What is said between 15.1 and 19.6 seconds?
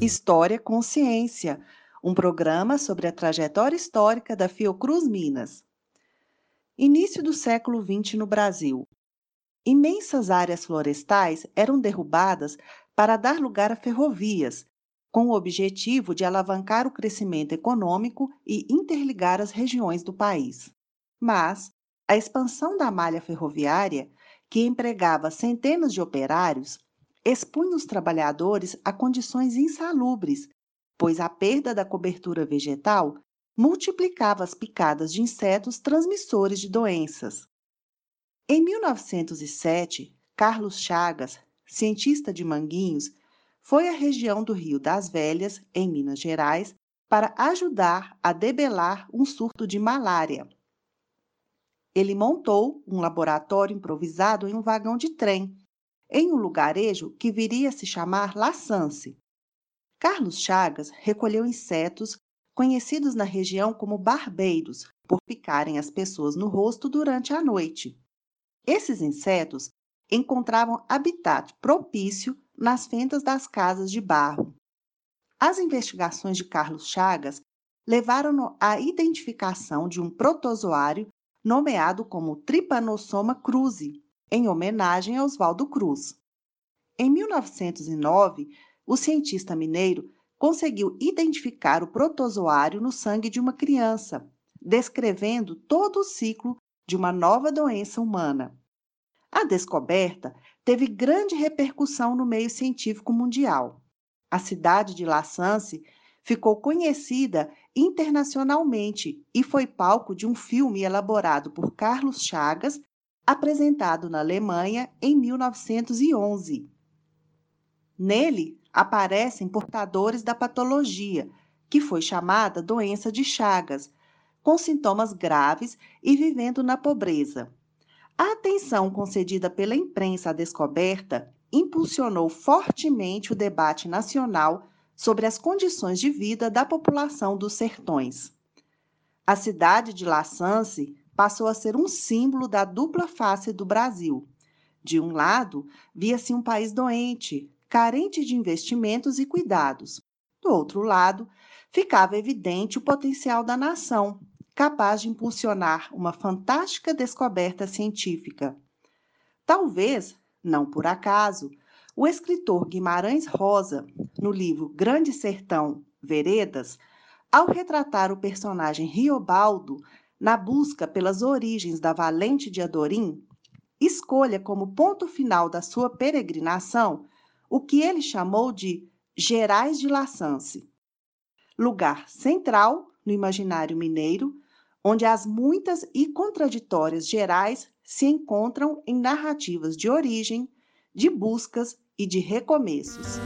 com o objetivo de alavancar o crescimento econômico e interligar as